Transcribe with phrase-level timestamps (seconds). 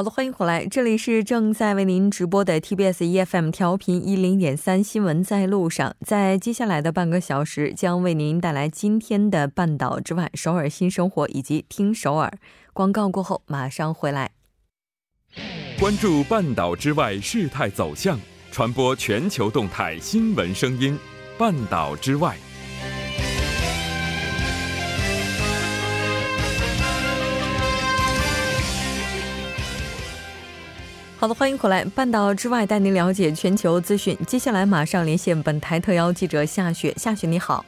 [0.00, 12.32] 好的，欢迎回来，这里是正在为您直播的 TBS EFM 调频一零点三新闻在路上，在接下来的半个小时将为您带来今天的半岛之外、首尔新生活以及听首尔。
[12.72, 14.30] 广告过后马上回来，
[15.78, 18.18] 关注半岛之外事态走向，
[18.50, 20.98] 传播全球动态新闻声音，
[21.36, 22.34] 半岛之外。
[31.20, 31.84] 好的，欢迎回来。
[31.84, 34.16] 半岛之外，带您了解全球资讯。
[34.26, 36.94] 接下来马上连线本台特邀记者夏雪。
[36.96, 37.62] 夏雪，你好。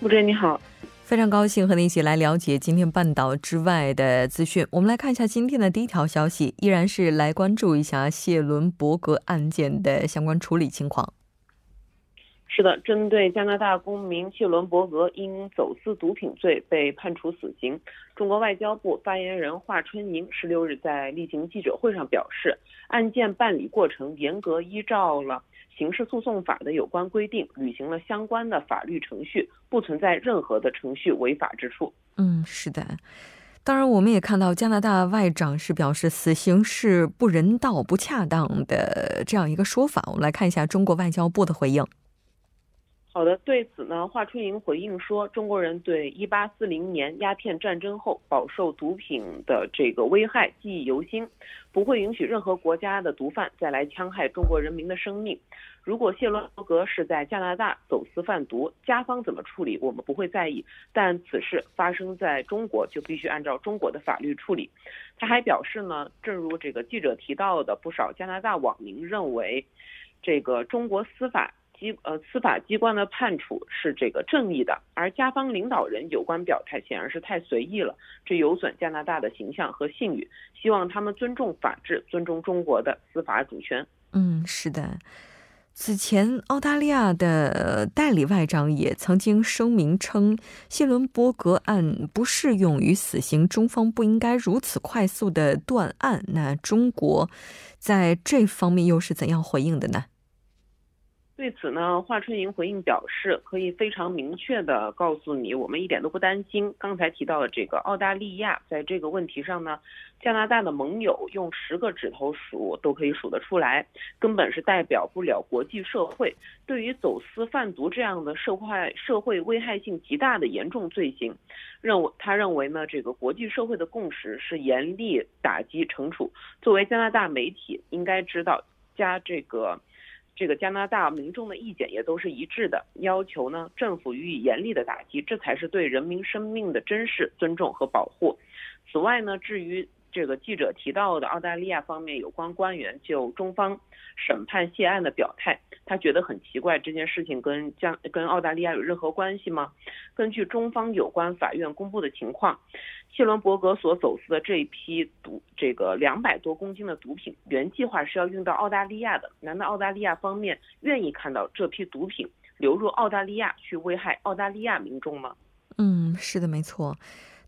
[0.00, 0.60] 穆哲，你好。
[1.04, 4.66] 非常高兴和您一起来了解今天半岛之外的资讯。
[4.72, 11.12] 我们来看一下今天的第一条消息，依然是来关注一下谢伦伯格案件的相关处理情况。
[12.48, 17.80] 是的，针对加拿大公民谢伦伯格因走私毒品罪被判处死刑，
[18.14, 25.42] 中国外交部发言人华春莹十六日在例行记者会上表示，案件办理过程严格依照了
[25.76, 31.92] 刑事诉讼法的有关规定，履行了相关的法律程序，不存在任何的程序违法之处。
[32.18, 32.86] 嗯，是的。
[33.64, 40.02] 当然，我们也看到加拿大外长是表示死刑是不人道、不恰当的这样一个说法。
[40.08, 41.86] 我们来看一下中国外交部的回应。
[43.14, 51.28] 好的，对此呢，华春莹回应说，中国人对一八四零年鸦片战争后饱受毒品的这个危害记忆犹新，
[51.72, 55.38] 不会允许任何国家的毒贩再来戕害中国人民的生命。
[55.84, 60.64] 如果谢伦伯格是在加拿大走私贩毒，加方怎么处理，我们不会在意。
[60.94, 64.70] 但此事发生在中国，就必须按照中国的法律处理。
[65.18, 69.66] 他还表示呢，正如这个记者提到的，不少加拿大网民认为，
[70.22, 71.52] 这个中国司法。
[71.82, 77.92] 机呃，司法机关的判处是这个正义的，而加方领导人有关表态显然是太随意了，
[78.24, 80.30] 这有损加拿大的形象和信誉。
[80.54, 83.84] 希望他们尊重法治，尊重中国的司法主权。
[84.12, 84.96] 嗯，是的。
[85.74, 90.38] 此前，澳大利亚的代理外长也曾经声明称，
[90.68, 96.22] 谢伦伯格案不适用于死刑，中方不应该如此快速的断案。
[96.28, 97.28] 那中国
[97.78, 100.04] 在这方面又是怎样回应的呢？
[101.42, 106.72] 对此呢，华春莹回应表示，可以非常明确的告诉你，我们一点都不担心。
[106.78, 109.80] 刚才提到的这个澳大利亚，在这个问题上呢，
[110.20, 113.84] 加拿大的盟友用十个指头数都可以数得出来，
[114.20, 116.32] 根本是代表不了国际社会。
[116.64, 121.34] 对于走私贩毒这样的社会社会危害性极大的严重罪行，
[121.80, 126.30] 认为他认为呢，这个国际社会的共识是严厉打击惩处。
[126.60, 128.62] 作为加拿大媒体，应该知道
[128.94, 129.80] 加这个。
[130.34, 138.38] 这个加拿大民众的意见也都是一致的，要求呢政府予以严厉的打击，这才是对人民生命的珍视、尊重和保护。
[138.90, 143.80] 此外呢，至于这个记者提到的澳大利亚方面有关官员就中方
[144.16, 145.58] 审判谢案的表态。
[145.84, 149.72] 他觉得很奇怪，这件事情跟将跟澳大利亚有任何关系吗？
[150.14, 152.56] 根据中方有关法院公布的情况，
[153.10, 159.28] 谢伦伯格所走私的这一批毒，这个两百多公斤的毒品，原计划是要运到澳大利亚的。
[159.40, 165.34] 难道澳大利亚方面愿意看到这批毒品流入澳大利亚去危害澳大利亚民众吗？
[165.78, 166.96] 嗯，是的，没错。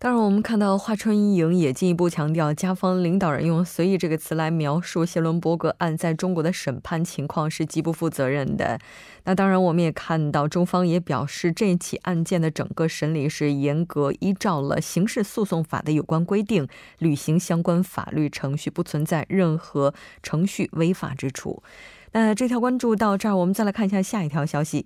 [0.04, 8.78] 当然，我们看到华春莹也进一步强调，加方领导人用“随意”这个词来描述谢伦伯格案在中国的审判情况是极不负责任的。
[9.24, 21.62] 那当然，我们也看到中方也表示，这起案件的整个审理是严格依照了刑事诉讼法的有关规定，履行相关法律程序，不存在任何程序违法之处。
[22.12, 24.84] 那这条关注到这儿，我们再来看一下下一条消息。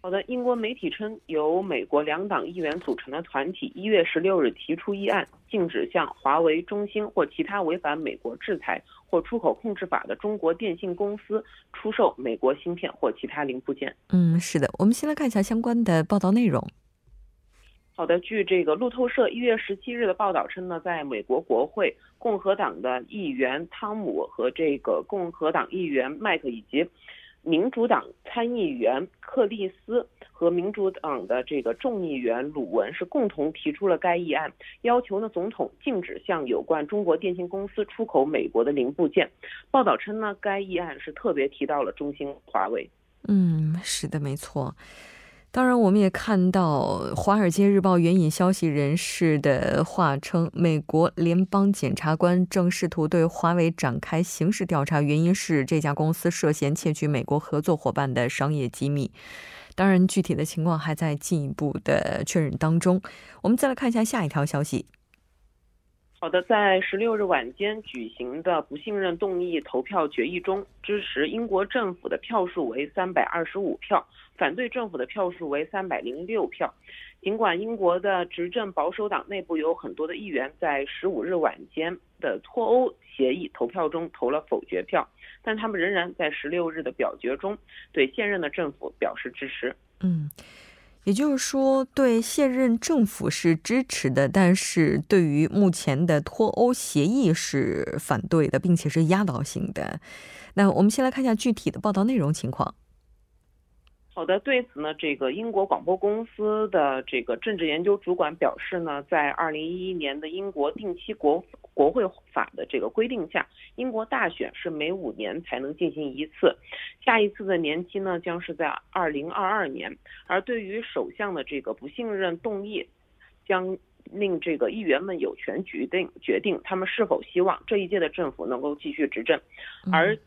[0.00, 13.94] 好的，英国媒体称，由美国两党议员组成的团体一月十六日提出议案，禁止向华为、中兴或其他违反美国制裁或出口控制法的中国电信公司出售美国芯片或其他零部件。
[14.10, 16.64] 嗯，是的，我们先来看一下相关的报道内容。
[17.96, 26.88] 好的，据这个路透社一月十七日的报道称呢，在美国国会，共和党的议员汤姆和这个共和党议员麦克以及。
[27.48, 34.52] 民主党参议员克利斯和民主党的这个众议员鲁文是共同提出了该议案，
[34.82, 39.30] 要求呢总统禁止向有关中国电信公司出口美国的零部件。
[39.70, 42.88] 报道称呢，该议案是特别提到了中兴、华为。
[43.26, 44.74] 嗯，是的，没错。
[45.50, 59.10] 当然，我们也看到《华尔街日报》援引消息人士的话称，美国联邦检察官正试图对华为展开刑事调查，原因是这家公司涉嫌窃取美国合作伙伴的商业机密。
[59.74, 63.00] 当然，具体的情况还在进一步的确认当中。
[63.42, 64.84] 我们再来看一下下一条消息。
[66.20, 74.04] 好的，在十六日晚间举行的不信任动议投票决议中，支持英国政府的票数为三百二十五票，
[74.38, 76.72] 反对政府的票数为三百零六票。
[77.20, 85.06] 尽管英国的执政保守党内部有很多的议员在十五日晚间的脱欧协议投票中投了否决票，
[85.42, 87.58] 但他们仍然在十六日的表决中
[87.92, 89.74] 对现任的政府表示支持。
[90.00, 90.30] 嗯。
[91.04, 100.00] 也就是说，对现任政府是支持的，但是对于目前的脱欧协议是反对的，并且是压倒性的。
[100.52, 102.74] 那我们先来看一下具体的报道内容情况。
[104.18, 111.40] 好的，对此呢，这个英国广播公司的这个政治研究主管表示呢，在二零一一年的英国定期国
[111.72, 116.52] 国会法的这个规定下，英国大选是每五年才能进行一次，
[117.04, 119.96] 下一次的年期呢将是在二零二二年。
[120.26, 122.84] 而对于首相的这个不信任动议，
[123.46, 129.40] 将令这个议员们有权决定决定他们是否希望这一届的政府能够继续执政，
[129.92, 130.18] 而。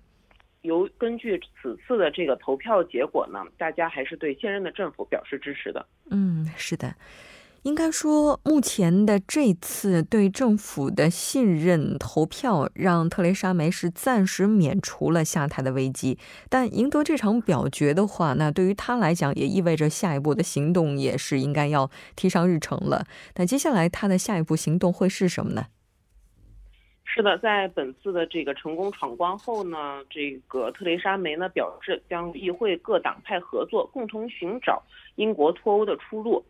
[0.61, 5.85] 由根据此次的这个投票结果呢，大家还是对现任的政府表示支持的。
[6.09, 6.95] 嗯，是的，
[7.63, 16.19] 应该说目前的这次对政府的信任投票，让特蕾莎梅是暂时免除了下台的危机。
[16.49, 23.05] 但赢得这场表决的话，那对于他来讲也意味着下一步的行动也是应该要提上日程了。
[23.35, 25.65] 那接下来他的下一步行动会是什么呢？
[27.13, 34.81] 是的，在本次的这个成功闯关后呢，这个特蕾莎梅呢表示将与议会各党派合作，共同寻找
[35.15, 36.41] 英国脱欧的出路。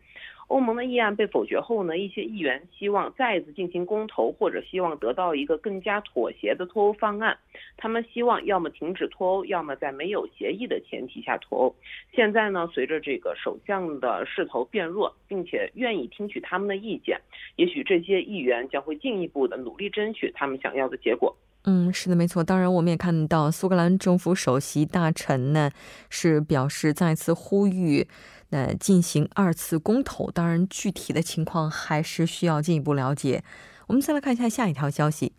[0.52, 7.34] 欧盟的议案被否决后呢，一些议员希望再次进行公投，或者希望得到一个更加妥协的脱欧方案。
[7.78, 11.74] 他们希望要么停止脱欧，要么在没有协议的前提下脱欧。
[12.14, 17.18] 现在呢，随着这个首相的势头变弱，并且愿意听取他们的意见，
[17.56, 21.34] 也许这些议员将会进一步的努力争取他们想要的结果。
[21.64, 22.44] 嗯，是的，没错。
[22.44, 25.70] 当然，我们也看到苏格兰政府首席大臣呢
[26.10, 28.06] 是表示再次呼吁。
[28.52, 33.42] 那进行二次公投，当然具体的情况还是需要进一步了解。
[33.88, 35.32] 我们再来看一下下一条消息。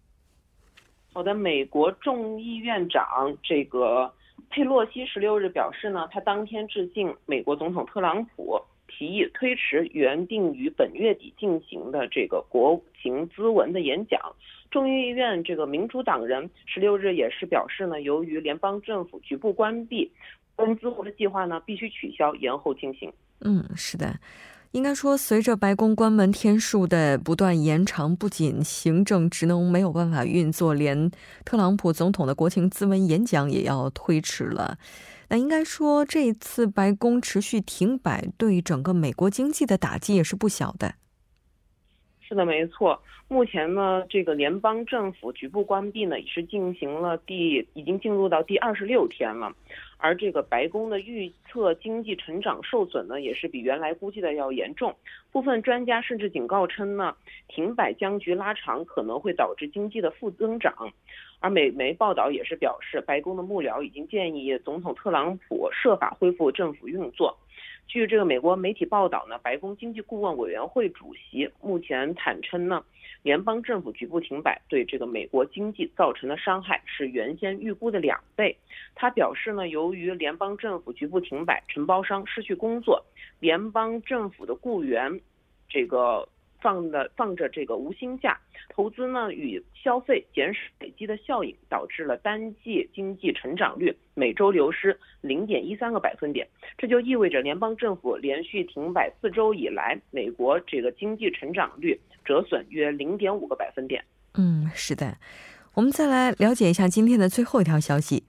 [1.13, 4.11] 好的，美国众议院长这个
[4.49, 14.19] 佩洛西十六日表示呢，他当天致信美国总统特朗普，提议推迟原定于本月底进行的这个国情咨文的演讲。
[14.71, 20.11] 众议院这个民主党人十六日也是表示呢，由于联邦政府局部关闭。
[20.55, 23.11] 工资活的计划呢，必须取消、延后进行。
[23.41, 24.19] 嗯，是的，
[24.71, 31.11] 应该说，随着白宫关门天数的不断延长，不仅行政职能没有办法运作，连
[31.43, 34.77] 特朗普总统的国情咨文演讲也要推迟了。
[35.29, 40.93] 那应该说，这一次白宫持续停摆，对整个美国经济的打击也是不小的。
[42.33, 42.99] 是的，没错。
[43.27, 49.53] 目前呢，这个联邦政府局部关闭呢，也是进行了第，已经进入到第二十六天了。
[49.97, 54.95] 而这个白宫的预测经济成长受损呢，也是比原来估计的要严重。
[55.31, 57.15] 部分专家甚至警告称呢，
[57.47, 60.73] 停摆僵局拉长可能会导致经济的负增长。
[61.39, 67.37] 而美媒报道也是表示，白宫的幕僚已经建议总统特朗普设法恢复政府运作。
[67.87, 72.83] 据这个美国媒体报道呢，白宫经济顾问委员会主席目前坦称呢。
[73.21, 78.53] 联邦政府局部停摆对这个美国经济造成的伤害是原先预估的两倍。
[78.95, 83.01] 他表示呢，由于联邦政府局部停摆，承包商失去工作，
[83.39, 85.21] 联邦政府的雇员，
[85.69, 86.27] 这个。
[86.63, 88.39] 放的放着这个无薪假，
[88.69, 96.47] 投资呢与消费减少累积的效应，导致了单季经济成长率每周流失零点一三个百分点。
[96.77, 104.01] 这就意味着联邦政府连续停摆四周以来，美国这个经济成长率折损约零点五个百分点。
[104.35, 105.17] 嗯，是的。
[105.73, 108.23] 我们再来了解一下今天的最后一条消息。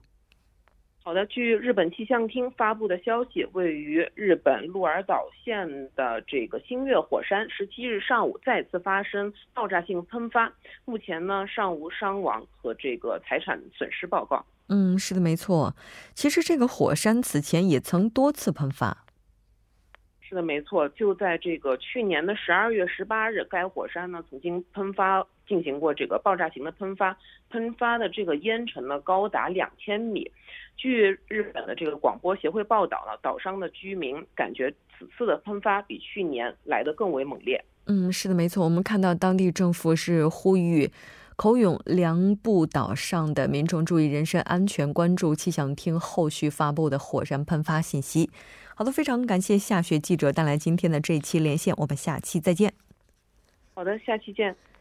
[1.05, 10.51] 好的，据日本气象厅发布的消息，位于日本鹿儿岛县的这个新月火山，十七日上午再次发生爆炸性喷发，
[10.83, 14.43] 目前呢尚无伤亡和这个财产损失报告。
[14.69, 15.75] 嗯，是的，没错。
[16.15, 19.05] 其实这个火山此前也曾多次喷发。
[20.21, 20.89] 是的，没错。
[20.89, 27.17] 就在这个去年的十二月十八日，该火山呢曾经喷发进行过这个爆炸型的喷发，
[27.49, 30.31] 喷发的这个烟尘呢高达两千米。
[30.77, 37.63] 据日本的这个广播协会报道呢，岛上的居民感觉此次的喷发比去年来的更为猛烈。
[37.85, 38.63] 嗯，是的，没错。
[38.63, 40.91] 我们看到当地政府是呼吁
[41.37, 48.29] 口永良部岛上的民众注意人身安全，关注气象厅后续发布的火山喷发信息。
[48.75, 52.73] 好的，非常感谢夏雪记者带来今天的这一期连线，我们下期再见。
[53.73, 54.53] 好的，下期见。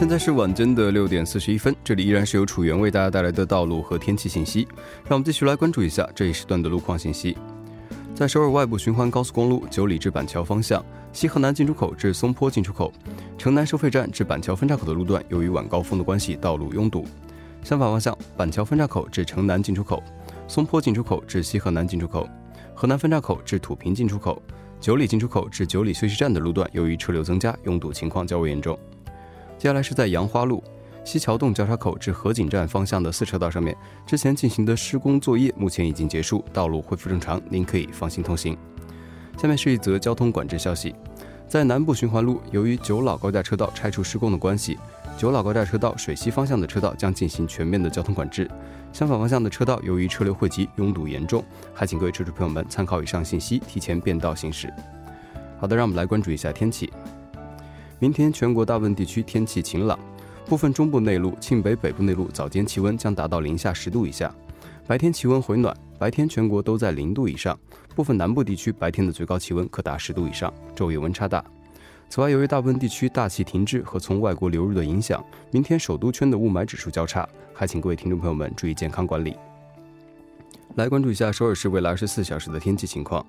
[0.00, 4.66] 现在是晚间的六点四十一分，这里依然是由楚源为大家带来的道路和天气信息。
[5.04, 7.36] 让我们继续来关注一下这一时段的路况信息。
[8.14, 12.90] 在首尔外部循环高速公路九里至板桥方向，西河南进出口至松坡进出口、
[13.36, 17.06] 城南收费站至板桥分岔口的路段，由于晚高峰的关系，道路拥堵。
[17.62, 20.02] 相反方向，板桥分岔口至城南进出口、
[20.48, 22.26] 松坡进出口至西河南进出口、
[22.74, 24.42] 河南分岔口至土平进出口、
[24.80, 28.78] 九里进出口至九里休息站的路段，由于车流增加，拥堵情况较为严重。
[29.60, 30.64] 接下来是在杨花路
[31.04, 33.76] 西桥洞交叉口至河景站方向的四车道上面，
[34.06, 38.56] 之前进行的施工作业目前已经结束，道路恢复正常，您可以放心通行。
[39.36, 40.94] 下面是一则交通管制消息，
[41.46, 44.78] 在南部循环路，由于九老高架车道拆除施工的关系，
[45.18, 48.50] 九老高架车道水西方向的车道将进行全面的交通管制，
[48.94, 54.72] 相反方向的车道由于车流汇集，拥堵严重，还请各位车主朋友们参考以上信息，提前变道行驶。
[55.58, 56.90] 好的，让我们来关注一下天气。
[58.00, 59.98] 明天全国大部分地区天气晴朗，
[60.46, 64.34] 部分中部内陆、庆北北部内陆早间气温将达到零下十度以下，
[64.86, 67.58] 白天气温回暖，白天全国都在零度以上，
[67.94, 71.44] 部分南部地区白天的最高气温可达十度以上，昼夜温差大。
[72.08, 79.36] 此外，由于大部分地区大气停滞和从外国流入的影响，明天首都圈的雾霾指数较差，还请各位听众朋友们注意健康管理。
[80.76, 83.22] 来关注一下首尔市未来二十四小时的天气情况，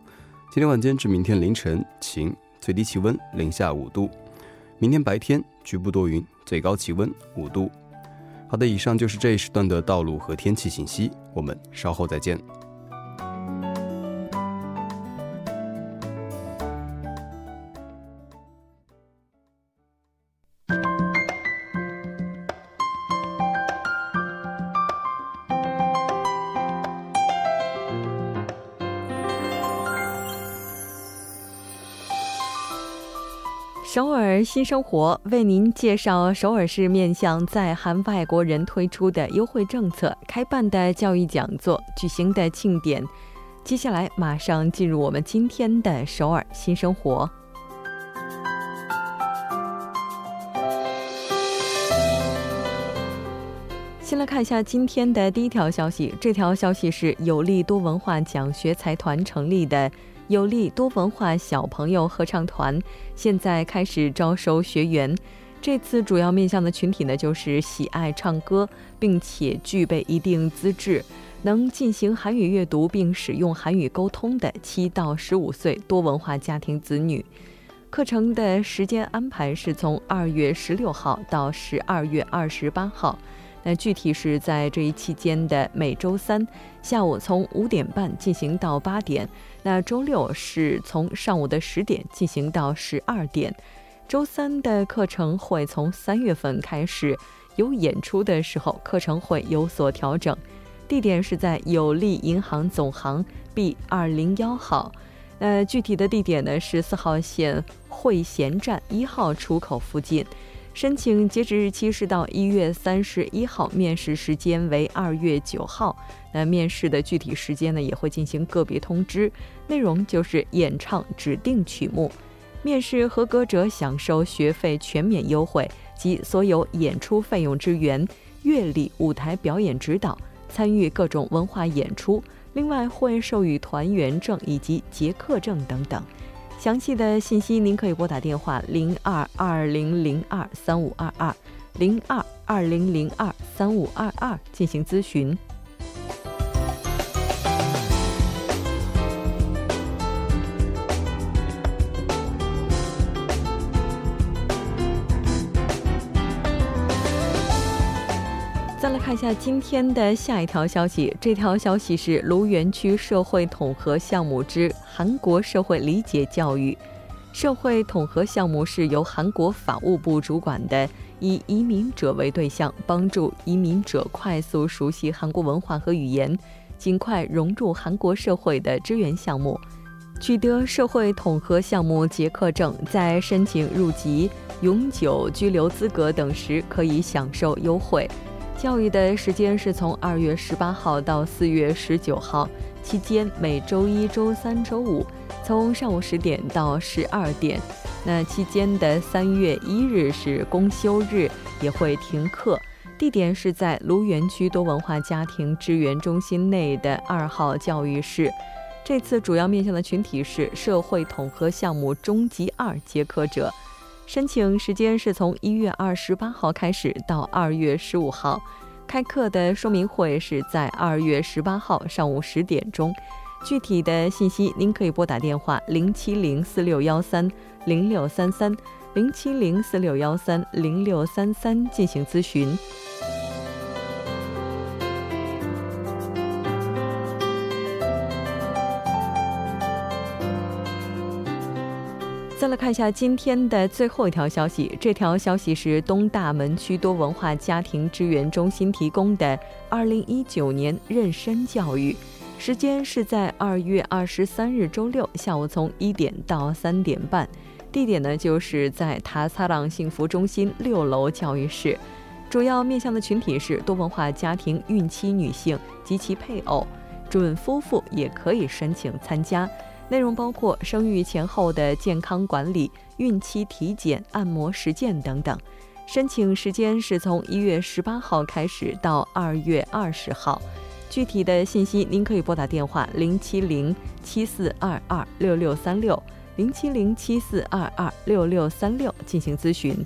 [0.49, 4.09] 今天晚间至明天凌晨晴，最低气温零下五度。
[4.81, 7.69] 明天白天局部多云，最高气温五度。
[8.49, 12.35] 好的，以上就是这一时段的道路和天气信息，我们稍后再见。
[34.53, 43.01] 新生活为您介绍首尔市面向在韩外国人推出的优惠政策、开办的教育讲座、举行的庆典。
[43.63, 47.31] 接下来马上进入我们今天的首尔新生活。
[54.01, 59.89] 先来看一下今天的第一条消息，这条消息是有利多文化奖学财团成立的。
[60.31, 62.81] 有利多文化小朋友合唱团
[63.17, 65.13] 现在开始招收学员，
[65.61, 71.03] 这次主要面向的群体呢，就是喜爱唱歌并且具备一定资质，
[71.41, 77.25] 能进行韩语阅读并使用韩语沟通的七到十五岁多文化家庭子女。
[77.89, 83.19] 课程的时间安排是从二月十六号到十二月二十八号。
[83.63, 86.45] 那具体是在这一期间的每周三
[86.81, 89.27] 下午从五点半进行到八点，
[89.61, 93.55] 那周六是从上午的十点进行到十二点，
[94.07, 97.15] 周三的课程会从三月份开始
[97.55, 100.35] 有演出的时候，课程会有所调整，
[100.87, 104.91] 地点是在有利银行总行 B 二零幺号，
[105.37, 110.25] 那具体的地点呢是四号线汇贤站一号出口附近。
[110.73, 115.95] 申请截止日期是到一月三十一号，面试时间为二月九号。
[116.33, 119.31] 那面试的具体时间呢，也会进行个别通知。
[119.67, 122.09] 内容就是演唱指定曲目。
[122.63, 128.07] 面试合格者享受学费全免优惠及所有演出费用支援、
[128.43, 132.23] 乐理、舞台表演指导、参与各种文化演出。
[132.53, 136.01] 另外会授予团员证以及结课证等等。
[136.61, 141.35] 详细的信息，您可以拨打电话零二二零零二三五二二
[141.79, 145.35] 零二二零零二三五二二进行咨询。
[159.11, 166.77] 看一下今天的下一条消息，这条消息是卢园区社会统合项目之韩国社会理解教育。
[167.33, 170.87] 社会统合项目是由韩国法务部主管的，
[171.19, 176.39] 以移民者为对象，帮助移民者快速熟悉韩国文化和语言，
[176.77, 179.59] 尽快融入韩国社会的支援项目。
[180.21, 188.09] 取得社会统合项目结课证，在申请入籍、永久居留资格等时可以享受优惠。
[188.61, 192.47] 教育的时间是从二月十八号到四月十九号，
[192.83, 195.03] 期间每周一、周三、周五，
[195.43, 197.59] 从上午十点到十二点。
[198.05, 201.27] 那期间的三月一日是公休日，
[201.59, 202.55] 也会停课。
[202.99, 208.31] 地点是在卢园区多文化家庭支援中心内的二号教育室。
[208.85, 213.51] 这次主要面向的群体是社会统合项目中级二接课者，
[214.05, 218.41] 申请时间是从一月二十八号开始到二月十五号，
[218.85, 222.93] 开课的说明会是在二月十八号上午十点钟。
[223.45, 227.31] 具体的信息您可以拨打电话零七零四六幺三
[227.65, 228.55] 零六三三
[228.93, 232.55] 零七零四六幺三零六三三进行咨询。
[242.41, 249.37] 再来看一下今天的最后一条消息，这条消息是东大门区多文化家庭支援中心提供的
[249.69, 251.95] 二零一九年妊娠教育，
[252.39, 257.29] 时间是在二月二十三日周六下午从一点到三点半，
[257.71, 261.77] 地点呢就是在塔萨朗幸福中心六楼教育室，
[262.27, 266.65] 主要面向的群体是多文化家庭孕期女性及其配偶，
[267.07, 269.47] 准夫妇也可以申请参加。
[269.91, 275.37] 内容包括生育前后的健康管理、孕期体检、按摩实践等等。
[275.85, 280.41] 申请时间是从一月十八号开始到二月二十号。
[280.89, 286.01] 具体的信息您可以拨打电话零七零七四二二六六三六
[286.37, 289.85] 零七零七四二二六六三六进行咨询。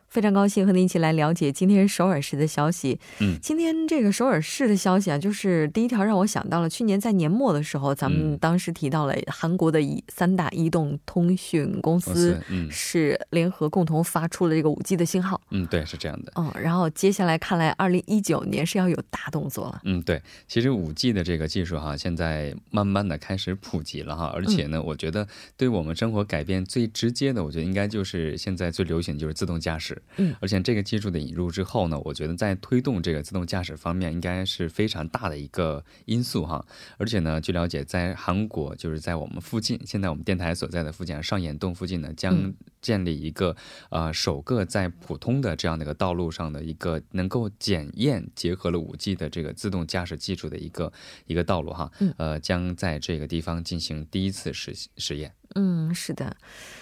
[0.11, 2.99] 非常高兴和您一起来了解今天首尔市的消息。
[3.21, 12.37] 嗯，今天这个首尔市的消息啊，就是第一条让我想到了去年在年末的时候，咱们当时提到了韩国的移三大移动通讯公司
[12.69, 15.39] 是联合共同发出了这个五 G 的信号。
[15.49, 16.33] 嗯，对，是这样的。
[16.35, 19.79] 嗯，然后接下来看来二零一九年是要有大动作了。
[19.85, 29.99] 嗯，对，其实五 G 的这个技术哈，现在慢慢的开始普及了哈，而且呢，我觉得对我们生活改变最直接的，我觉得应该就是现在最流行就是自动驾驶。
[30.17, 36.65] 嗯，而且这个技术的引入之后呢，我觉得在推动这个自动驾驶方面应该是非常大的一个因素哈。
[36.97, 43.55] 而且呢，据了解，在韩国就是在我们附近，现在我们电台所在的附近上岩洞附近呢，将建立一个
[43.89, 50.91] 呃首个在普通的这样的一个道路上的一个能够检验结合了五 G 的这个自动驾驶技术的一个
[51.25, 51.91] 一个道路哈。
[52.17, 55.33] 呃，将在这个地方进行第一次实实验。
[55.55, 56.35] 嗯，是的。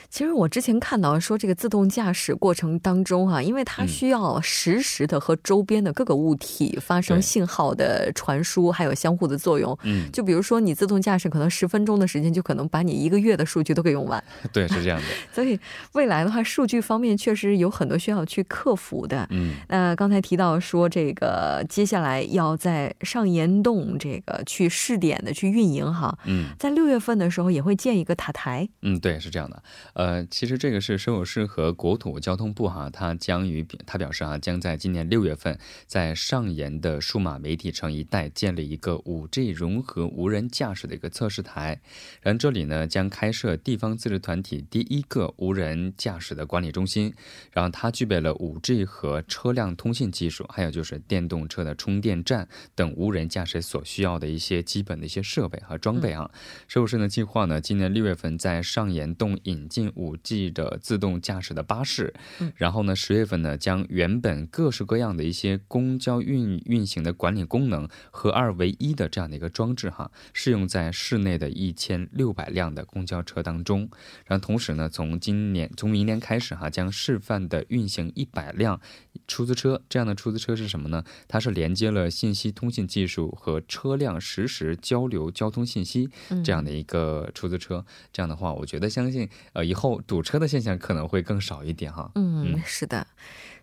[0.09, 9.77] 其实我之前看到说，这个自动驾驶过程当中哈，因为它需要实时的和周边的各个物体发生信号的传输，还有相互的作用。
[9.83, 14.23] 嗯，就比如说你自动驾驶，可能十分钟的时间就可能把你一个月的数据都给用完。
[14.51, 15.05] 对，是这样的。
[15.31, 15.59] 所以
[15.91, 19.27] 未来的话，数据方面确实有很多需要去克服的。
[19.29, 26.17] 嗯，那刚才提到说，这个接下来要在上岩洞这个去试点的去运营哈。
[26.25, 28.58] 嗯，在六月份的时候也会建一个塔台。
[28.81, 29.61] 嗯，对，是这样的。
[29.93, 41.79] 呃，其实这个是首尔市和国土交通部哈，它将于它表示啊，将在今年六月份在上岩的数码媒体城一带建立一个五 G 融合无人驾驶的一个测试台，
[42.21, 47.13] 然后这里呢将开设地方自治团体第一个无人驾驶的管理中心，
[47.51, 56.29] 然后它具备了五 G 和车辆通信技术，还有就是电动车的充电站等无人驾驶所需要的一些基本的一些设备和装备啊。
[56.67, 59.79] 首尔市呢计划呢今年六月份在上岩洞引进。
[59.79, 62.13] 运五 G 的自动驾驶的巴士。
[62.39, 73.89] 嗯，然后呢，十月份呢，将原本各式各样的一些公交运运行的管理功能合二为一的这样的一个装置哈，适用在市内的一千六百辆的公交车当中。
[74.25, 78.81] 然后同时呢，从今年从明年开始哈，将示范的运行一百辆
[79.27, 79.81] 出租车。
[79.87, 81.03] 这样的出租车是什么呢？
[81.27, 86.09] 它是连接了信息通信技术和车辆实时交流交通信息
[86.43, 87.85] 这样的一个出租车。
[88.11, 92.09] 这样的话，我觉得相信呃以后堵车的现象可能会更少一点哈。
[92.15, 93.05] 嗯，是的。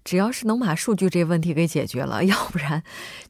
[0.07, 2.81] 只要是能把数据这问题给解决了， 要不然，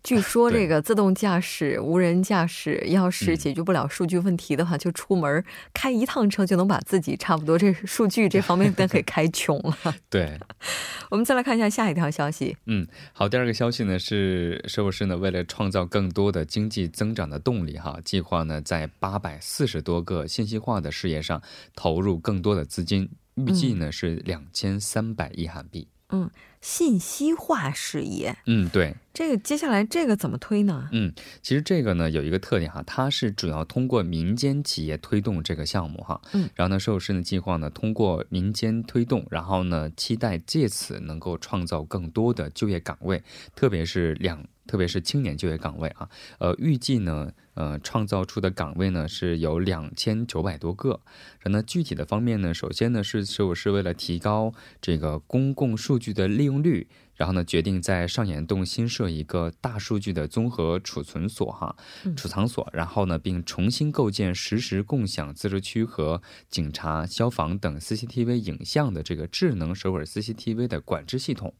[0.04, 9.94] 据说这个自动驾驶、无人驾驶要是解决不了数据问题的话，就出门开一趟车就能把自己差不多这数据这方面都给开穷了。
[10.10, 10.38] 对，
[11.10, 12.54] 我们再来看一下下一条消息。
[12.66, 21.40] 嗯，好，第二个消息呢是，首尔市呢为了创造更多的经济增长的动力，哈，计划呢在八百四十多个信息化的事业上
[21.74, 25.88] 投入更多的资金，预计呢是两千三百亿韩币。
[26.10, 26.30] 嗯。
[26.66, 30.88] 信息化事业，嗯，对，这个接下来这个怎么推呢？
[30.90, 43.22] 嗯，其实这个呢有一个特点哈，它是主要通过民间企业推动这个项目哈，嗯，然后呢，寿司的计划呢通过民间推动，然后呢，期待借此能够创造更多的就业岗位，
[43.54, 44.44] 特别是两。
[44.66, 51.00] 特别是青年就业岗位啊，呃，预计呢，呃，创造出的岗位呢是有两千九百多个。
[51.44, 56.88] 那，具体的方面呢，首先呢是是是为了提高这个公共数据的利用率。
[57.16, 61.74] 然后呢，决定在上岩洞新设一个大数据的综合储存所，哈，
[62.16, 62.68] 储藏所。
[62.72, 71.54] 然后呢，并重新构建实时共享自治区和警察、消防等 CCTV 影像的这个智能首尔 CCTV 的管制系统。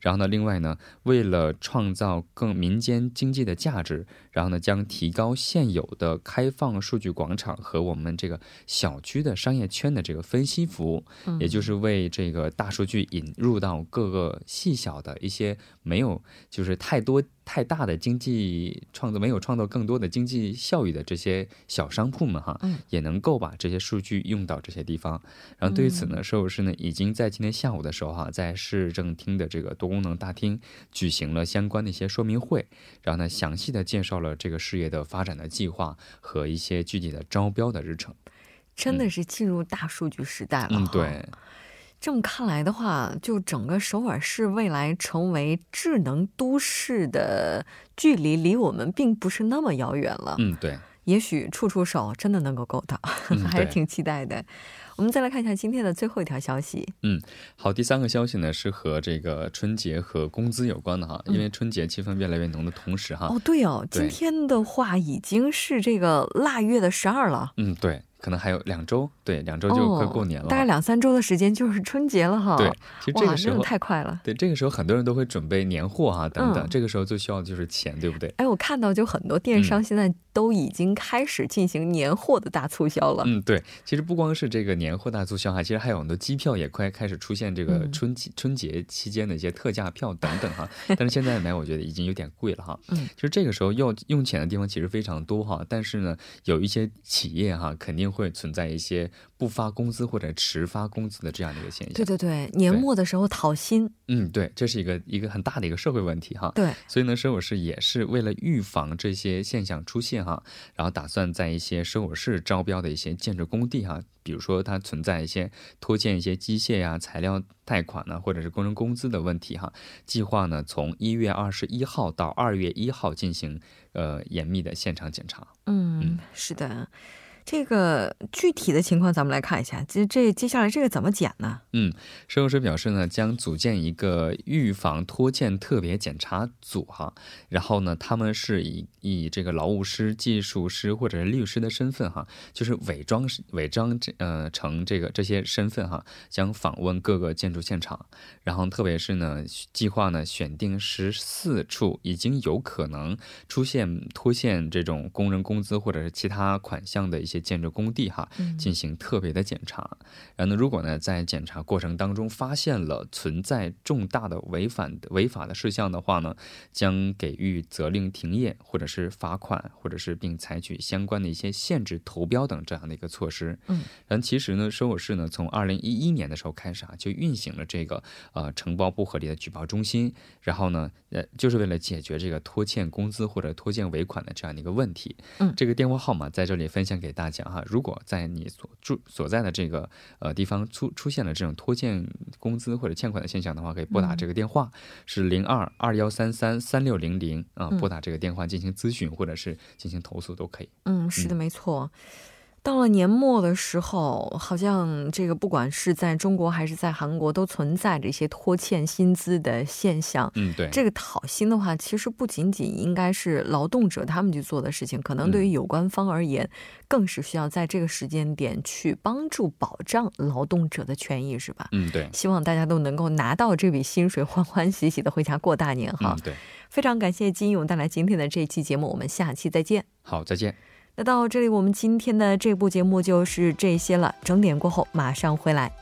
[0.00, 11.04] 然后呢，另外呢，为了创造更民间经济的价值，然后呢，将提高现有的开放数据广场和我们这个小区的商业圈的这个分析服务，
[11.38, 15.02] 也就是为这个大数据引入到各个细小。
[15.02, 25.20] 的一些没有，就是太多太大的经济创造，没有创造更多的经济效益的这些小商铺们哈，也能够把这些数据用到这些地方。
[25.58, 30.60] 然后对于此呢，设计师呢已经在今天下午的时候哈，在市政厅的这个多功能大厅
[30.92, 32.66] 举行了相关的一些说明会，
[33.02, 38.14] 然后呢详细的介绍了这个事业的发展的计划和一些具体的招标的日程。
[38.74, 41.28] 真的是进入大数据时代了，嗯，对。
[42.02, 47.64] 这么看来的话，就整个首尔市未来成为智能都市的
[47.96, 50.34] 距离，离我们并不是那么遥远了。
[50.40, 52.98] 嗯，对，也许触触手真的能够够到，
[53.48, 54.44] 还是挺期待的。
[54.96, 56.92] 我们再来看一下今天的最后一条消息。
[57.02, 57.22] 嗯，
[57.54, 63.28] 好，第三个消息呢是和这个春节和工资有关的哈，因为春节气氛越来越浓的同时哈。
[63.28, 67.52] 哦，对哦，今天的话已经是这个腊月的十二了。
[67.58, 68.02] 嗯，对。
[68.22, 72.56] 可能还有两周，对，两周就快过年了，大概两三周的时间就是春节了哈。
[72.56, 74.20] 对，其实这个时候太快了。
[74.22, 78.32] 对，这个时候很多人都会准备年货啊等等，这个时候最需要的就是钱，对不对？
[78.36, 83.24] 哎，我看到就很多电商现在都已经开始进行年货的大促销了。
[83.26, 90.68] 嗯，对，其实不光是这个年货大促销哈，其实还有很多机票也快开始出现这个春节春节期间的一些特价票等等哈。
[90.88, 92.78] 但是现在买我觉得已经有点贵了哈。
[92.88, 99.10] 嗯，其实这个时候要用钱的地方其实非常多哈，但是呢，有一些企业哈肯定会存在一些。
[99.42, 106.52] 不发工资或者迟发工资的这样的一个现象，对对对，年末的时候讨薪，嗯，对，这是一个一个很大的一个社会问题哈。
[106.54, 110.42] 对，所以呢，首尔市也是为了预防这些现象出现哈，
[110.74, 119.72] 然后打算在一些收尔市招标的一些建筑工地哈，比如说它存在一些拖欠一些机械呀、材料贷款呢，或者是工人工资的问题哈，
[120.06, 123.60] 计划呢从一月二十一号到二月一号进行
[123.92, 125.46] 呃严密的现场检查。
[125.66, 126.88] 嗯，是的。
[127.44, 129.84] 这个具体的情况，咱们来看一下。
[129.88, 131.60] 这这接下来这个怎么检呢？
[131.72, 131.92] 嗯，
[132.28, 137.12] 施工师表示呢，将组建一个预防拖欠特别检查组哈。
[137.48, 148.06] 然后呢，他们是以以这个劳务师、技术师或者是律师的身份哈，就是伪装伪装这呃成这个这些身份哈，将访问各个建筑现场。
[148.44, 153.16] 然后特别是呢，计划呢选定十四处已经有可能
[153.48, 157.31] 出现拖欠这种工人工资或者是其他款项的一些。
[157.32, 159.96] 些建筑工地哈，进行特别的检查。
[160.36, 166.36] 然后呢，如果呢在检查过程当中发现了存在重大的违反违法的事项的话呢，
[166.72, 173.58] 将给予责令停业，或者是罚款，或者是并采取相关的一些限制投标等这样的一个措施。
[173.68, 178.02] 嗯，然后其实呢，首尔市呢从二零一一年的时候开始啊，就运行了这个
[178.34, 180.12] 呃承包不合理的举报中心。
[180.42, 185.16] 然后呢，呃，就是为了解决这个拖欠工资或者拖欠尾款的这样的一个问题。
[185.38, 187.21] 嗯，这个电话号码在这里分享给大。
[187.22, 192.04] 大家哈，如果在你所住所在的这个呃地方出出现了这种拖欠
[192.40, 194.68] 工资或者欠款的现象的话，可以拨打这个电话，
[195.06, 200.68] 是零二二幺三三三六零零啊，拨打这个电话进行咨询或者是进行投诉都可以。
[200.82, 201.88] 嗯，是的，没错。
[202.62, 210.30] 到了年末的时候，好像这个不管是在中国还是在韩国，都存在着一些拖欠薪资的现象。
[210.36, 216.48] 嗯，对，这个讨薪的话，其实不仅仅应该是劳动者他们去做的事情，可能对于有关方而言，
[216.86, 221.66] 更是需要在这个时间点去帮助保障劳动者的权益，是吧？
[221.72, 222.08] 嗯，对。
[222.12, 226.14] 希望大家都能够拿到这笔薪水，欢欢喜喜的回家过大年哈。
[226.16, 226.34] 嗯，对。
[226.70, 229.84] 非常感谢金勇带来今天的这一期节目，我们下期再见。
[230.02, 230.54] 好，再见。
[230.94, 234.14] 那到这里，我们今天的这部节目就是这些了。
[234.22, 235.72] 整点过后马上回来。